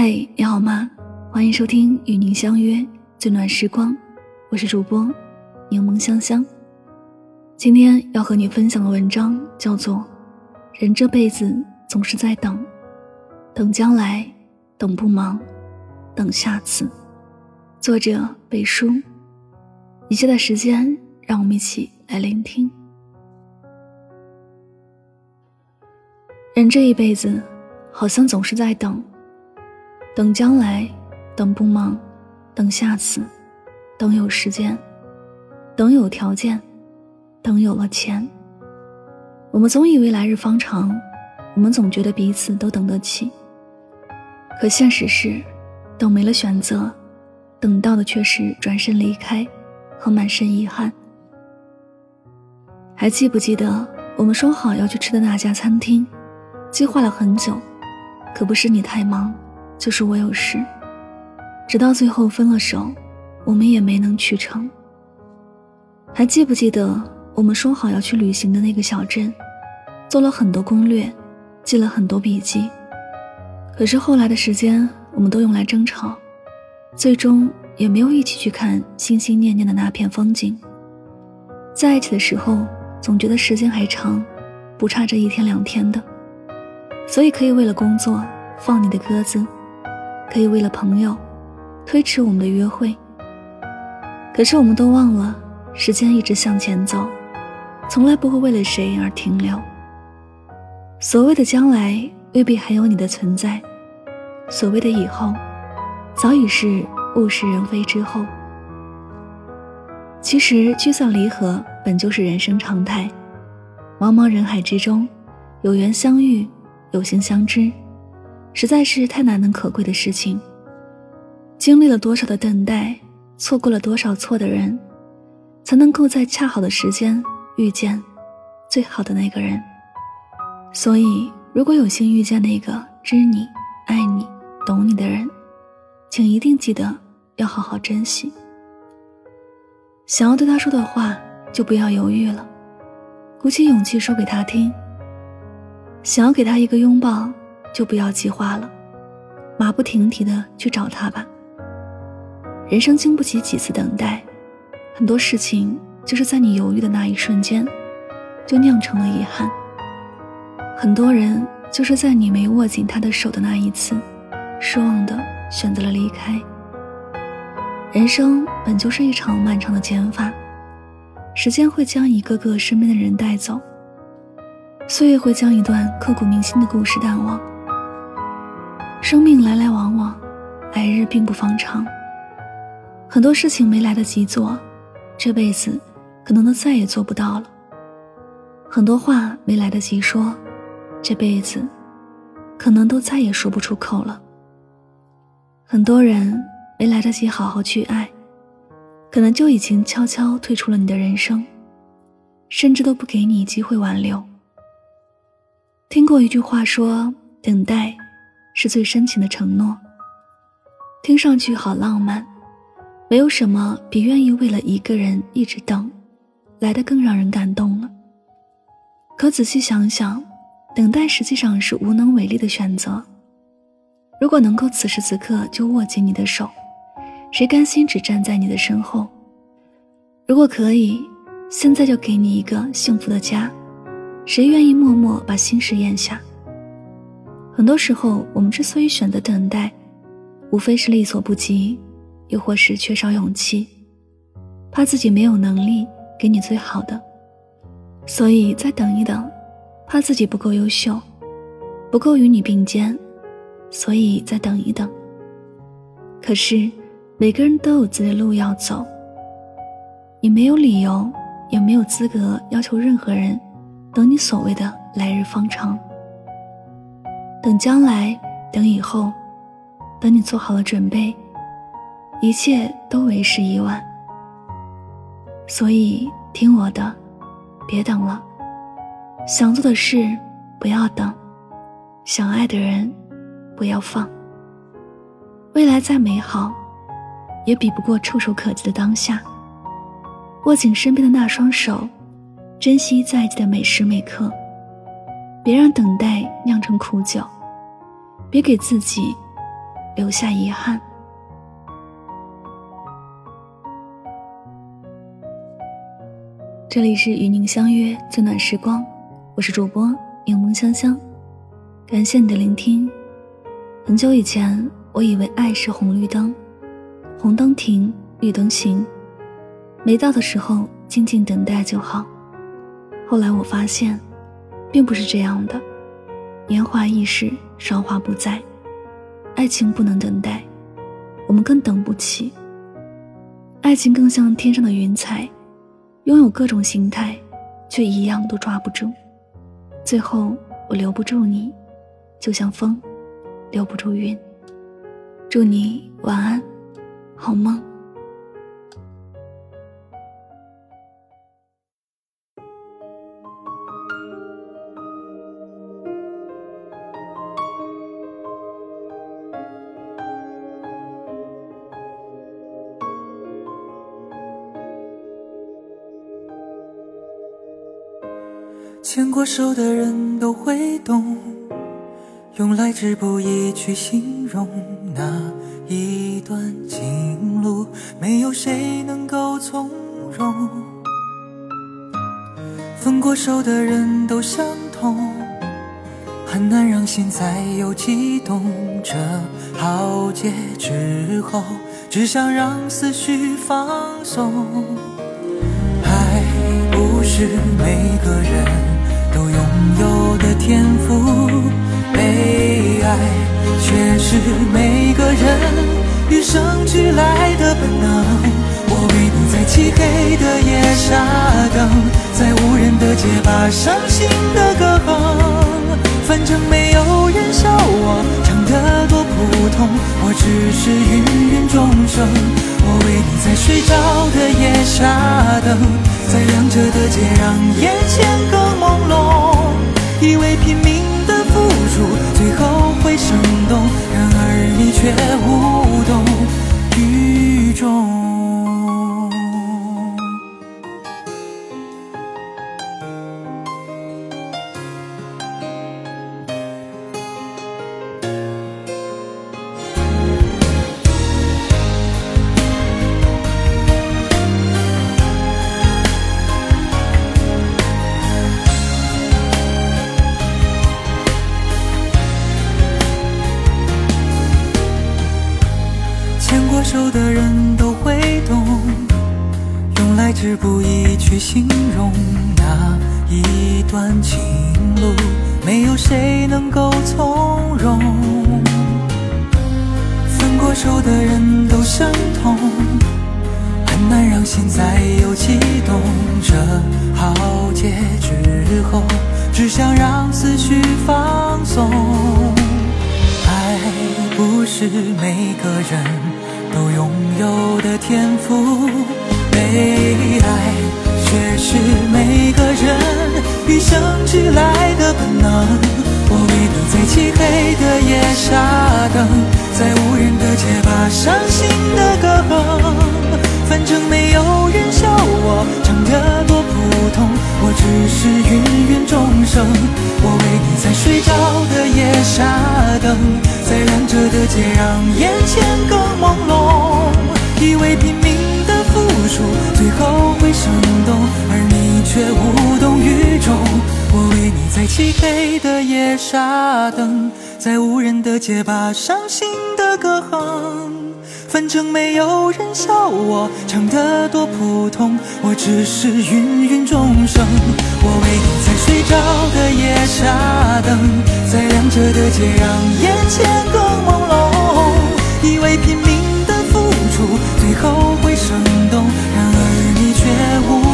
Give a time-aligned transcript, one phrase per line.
[0.00, 0.88] 嘿，你好吗？
[1.32, 2.86] 欢迎收听与您相约
[3.18, 3.92] 最暖时光，
[4.48, 5.12] 我是主播
[5.68, 6.46] 柠檬香香。
[7.56, 9.96] 今天要和你分享的文章叫做
[10.80, 11.52] 《人这辈子
[11.88, 12.64] 总是在等，
[13.52, 14.24] 等将来，
[14.78, 15.36] 等不忙，
[16.14, 16.84] 等下次》。
[17.80, 18.86] 作者北叔。
[20.08, 22.70] 以下的时间，让我们一起来聆听。
[26.54, 27.42] 人这一辈子，
[27.90, 29.02] 好像总是在等。
[30.18, 30.84] 等将来，
[31.36, 31.96] 等不忙，
[32.52, 33.22] 等下次，
[33.96, 34.76] 等有时间，
[35.76, 36.60] 等有条件，
[37.40, 38.28] 等有了钱。
[39.52, 40.92] 我们总以为来日方长，
[41.54, 43.30] 我们总觉得彼此都等得起。
[44.60, 45.40] 可现实是，
[45.96, 46.92] 等没了选择，
[47.60, 49.46] 等到的却是转身离开
[50.00, 50.92] 和满身遗憾。
[52.96, 56.04] 还记不记得我们说好要去吃的那家餐厅？
[56.72, 57.56] 计划了很久，
[58.34, 59.32] 可不是你太忙。
[59.78, 60.58] 就是我有事，
[61.68, 62.90] 直到最后分了手，
[63.44, 64.68] 我们也没能去成。
[66.12, 67.00] 还记不记得
[67.34, 69.32] 我们说好要去旅行的那个小镇？
[70.08, 71.12] 做了很多攻略，
[71.62, 72.68] 记了很多笔记，
[73.76, 76.16] 可是后来的时间我们都用来争吵，
[76.96, 80.58] 最终也没有一起去看心心念念的那片风景。
[81.74, 82.66] 在一起的时候，
[83.00, 84.24] 总觉得时间还长，
[84.76, 86.02] 不差这一天两天的，
[87.06, 88.24] 所以可以为了工作
[88.58, 89.46] 放你的鸽子。
[90.30, 91.16] 可以为了朋友
[91.86, 92.94] 推迟我们的约会，
[94.34, 95.34] 可是我们都忘了，
[95.72, 97.08] 时间一直向前走，
[97.88, 99.58] 从来不会为了谁而停留。
[101.00, 101.98] 所谓的将来
[102.34, 103.60] 未必还有你的存在，
[104.48, 105.32] 所谓的以后，
[106.14, 106.84] 早已是
[107.16, 108.24] 物是人非之后。
[110.20, 113.08] 其实聚散离合本就是人生常态，
[113.98, 115.08] 茫茫人海之中，
[115.62, 116.46] 有缘相遇，
[116.90, 117.70] 有幸相知。
[118.58, 120.36] 实在是太难能可贵的事情。
[121.58, 122.92] 经历了多少的等待，
[123.36, 124.76] 错过了多少错的人，
[125.62, 127.22] 才能够在恰好的时间
[127.56, 128.02] 遇见
[128.68, 129.62] 最好的那个人。
[130.72, 133.46] 所以，如果有幸遇见那个知你、
[133.86, 134.26] 爱你、
[134.66, 135.30] 懂你的人，
[136.10, 136.92] 请一定记得
[137.36, 138.32] 要好好珍惜。
[140.04, 141.16] 想要对他说的话，
[141.52, 142.44] 就不要犹豫了，
[143.40, 144.72] 鼓起勇气说给他听。
[146.02, 147.30] 想要给他一个拥抱。
[147.78, 148.68] 就不要计划了，
[149.56, 151.24] 马不停蹄的去找他吧。
[152.68, 154.20] 人生经不起几次等待，
[154.96, 157.64] 很多事情就是在你犹豫的那一瞬间，
[158.44, 159.48] 就酿成了遗憾。
[160.76, 163.94] 很多人就是在你没握紧他的手的那一次，
[164.58, 165.16] 失望的
[165.48, 166.34] 选择了离开。
[167.92, 170.32] 人生本就是一场漫长的减法，
[171.32, 173.60] 时间会将一个个身边的人带走，
[174.88, 177.40] 岁月会将一段刻骨铭心的故事淡忘。
[179.00, 180.14] 生命来来往往，
[180.74, 181.86] 来日并不方长。
[183.08, 184.58] 很多事情没来得及做，
[185.16, 185.80] 这辈子
[186.24, 187.44] 可能都再也做不到了。
[188.68, 190.34] 很多话没来得及说，
[191.00, 191.66] 这辈子
[192.58, 194.20] 可能都再也说不出口了。
[195.64, 196.38] 很多人
[196.78, 198.08] 没来得及好好去爱，
[199.10, 201.42] 可能就已经悄悄退出了你的人生，
[202.50, 204.22] 甚至都不给你机会挽留。
[205.88, 207.96] 听过一句话说：“等待。”
[208.60, 209.78] 是最深情的承诺，
[211.04, 212.26] 听上去好浪漫。
[213.08, 215.88] 没有什么比愿意为了一个人一直等，
[216.58, 217.88] 来的更让人感动了。
[219.16, 220.20] 可仔细想想，
[220.74, 223.00] 等待实际上是无能为力的选择。
[224.20, 226.50] 如果能够此时此刻就握紧你的手，
[227.30, 229.06] 谁甘心只站在你的身后？
[230.26, 231.00] 如果可以，
[231.48, 233.48] 现在就给你一个幸福的家，
[234.26, 236.20] 谁愿意默默把心事咽下？
[237.58, 239.72] 很多时候，我们之所以选择等待，
[240.52, 241.76] 无非是力所不及，
[242.28, 243.66] 又或是缺少勇气，
[244.70, 245.84] 怕自己没有能力
[246.16, 247.02] 给你最好的，
[248.06, 249.24] 所以再等一等；
[249.88, 250.96] 怕自己不够优秀，
[251.90, 252.96] 不够与你并肩，
[253.72, 254.88] 所以再等一等。
[256.22, 256.70] 可是，
[257.16, 258.86] 每个人都有自己的路要走，
[260.20, 261.10] 你没有理由，
[261.50, 263.36] 也没有资格要求任何人
[263.92, 265.76] 等你所谓的来日方长。
[267.42, 268.18] 等将来，
[268.52, 269.12] 等以后，
[270.00, 271.14] 等你做好了准备，
[272.20, 273.82] 一切都为时已晚。
[275.46, 276.94] 所以听我的，
[277.66, 278.22] 别等了。
[279.26, 280.08] 想做的事
[280.58, 281.12] 不要等，
[282.04, 282.92] 想爱的人
[283.56, 284.08] 不要放。
[285.54, 286.52] 未来再美好，
[287.46, 289.20] 也比不过触手可及的当下。
[290.44, 291.88] 握紧身边的那双手，
[292.58, 294.32] 珍惜在一起的每时每刻。
[295.48, 297.22] 别让等待酿成苦酒，
[298.28, 299.16] 别给自己
[299.96, 300.78] 留下遗憾。
[306.68, 308.84] 这里是与您相约最暖时光，
[309.36, 309.86] 我是主播
[310.26, 310.94] 柠檬香香，
[311.86, 312.86] 感谢你的聆听。
[313.86, 316.34] 很久以前，我以为爱是红绿灯，
[317.18, 317.90] 红灯停，
[318.20, 318.84] 绿灯行，
[319.82, 322.04] 没到的时候静静等待就好。
[323.08, 323.98] 后来我发现，
[324.72, 325.60] 并不是这样的。
[326.46, 328.42] 年华易逝，韶华不再，
[329.34, 330.42] 爱情不能等待，
[331.26, 332.32] 我们更等不起。
[333.60, 335.28] 爱情更像天上的云彩。
[336.04, 337.14] 拥有各种形态，
[337.68, 338.90] 却一样都抓不住。
[339.84, 340.34] 最后，
[340.66, 341.52] 我留不住你，
[342.18, 342.80] 就像风，
[343.50, 344.18] 留不住云。
[345.28, 346.42] 祝你晚安，
[347.14, 347.62] 好梦。
[368.90, 371.18] 牵过手的人都会懂，
[372.36, 374.48] 用来之不易去形容
[374.94, 375.30] 那
[375.68, 377.66] 一段情路，
[378.00, 379.70] 没有谁能够从
[380.16, 380.48] 容。
[382.78, 384.42] 分过手的人都相
[384.72, 385.12] 同，
[386.24, 388.42] 很难让心再有悸动。
[388.82, 388.94] 这
[389.52, 391.42] 浩劫之后，
[391.90, 394.32] 只想让思绪放松。
[395.84, 396.22] 爱
[396.72, 398.77] 不是每个人。
[399.14, 399.38] 都拥
[399.80, 400.88] 有的天赋，
[401.92, 402.96] 被爱
[403.60, 404.16] 却是
[404.52, 405.18] 每个人
[406.10, 408.04] 与生俱来的本能。
[408.70, 410.88] 我为你在漆黑的夜下
[411.54, 411.68] 等，
[412.12, 414.88] 在无人的街把伤心的歌哼。
[416.06, 419.68] 反正没有人笑我唱得多普通，
[420.02, 422.08] 我只是芸芸众生。
[422.64, 423.76] 我为你在睡着
[424.16, 425.52] 的夜下等，
[426.08, 427.96] 在亮着的街让眼前
[428.30, 428.92] 更朦胧。
[430.00, 433.16] 以为拼命的付出最后会生
[433.48, 434.22] 动，然而
[434.56, 434.94] 你却
[435.26, 435.67] 无
[466.78, 468.62] 手的人都会懂，
[469.78, 471.92] 用来之不易去形容
[472.36, 472.78] 那
[473.10, 474.16] 一段情
[474.76, 474.94] 路，
[475.44, 477.80] 没有谁能够从容。
[480.06, 481.90] 分过手的人都相
[482.22, 482.36] 同，
[483.66, 485.36] 很难让心再有悸
[485.66, 485.80] 动。
[486.22, 486.32] 这
[486.94, 487.12] 浩
[487.52, 488.84] 劫之后，
[489.32, 491.72] 只想让思绪放松。
[493.26, 493.58] 爱
[494.16, 494.68] 不是
[495.00, 496.17] 每个人。
[496.58, 496.90] 都拥
[497.20, 498.68] 有的天赋，
[499.30, 499.38] 被
[500.18, 500.26] 爱
[501.06, 501.54] 却是
[501.92, 502.76] 每个人
[503.46, 505.46] 与生俱来的本能。
[506.10, 508.34] 我为你在漆黑的夜下
[508.92, 509.06] 等，
[509.54, 512.34] 在无人的街把伤心的歌哼。
[513.48, 514.20] 反正没有
[514.52, 516.50] 人笑我唱得多普
[516.92, 517.08] 通，
[517.40, 518.42] 我只是芸
[518.74, 519.46] 芸众生。
[520.02, 521.14] 我为你在睡着
[521.54, 522.26] 的夜下
[522.82, 522.98] 等，
[524.10, 526.92] 的街让眼前更朦胧。
[527.40, 529.22] 以为拼命的付出
[529.54, 530.50] 最后会生
[530.84, 530.98] 动，
[531.30, 533.32] 而你却无动于衷。
[533.92, 540.72] 我为你在漆黑的夜傻等，在无人的街把伤心的歌哼。
[541.28, 547.24] 反正没有人笑我唱得多普通，我只是芸芸众生。
[547.82, 548.18] 我为
[548.78, 548.96] 一盏
[549.34, 550.78] 的夜沙灯，
[551.26, 552.46] 在亮着的街让
[552.80, 554.12] 眼前更朦胧。
[555.20, 559.38] 以为拼命的付出最后会生动，然而
[559.74, 560.06] 你却
[560.46, 560.67] 无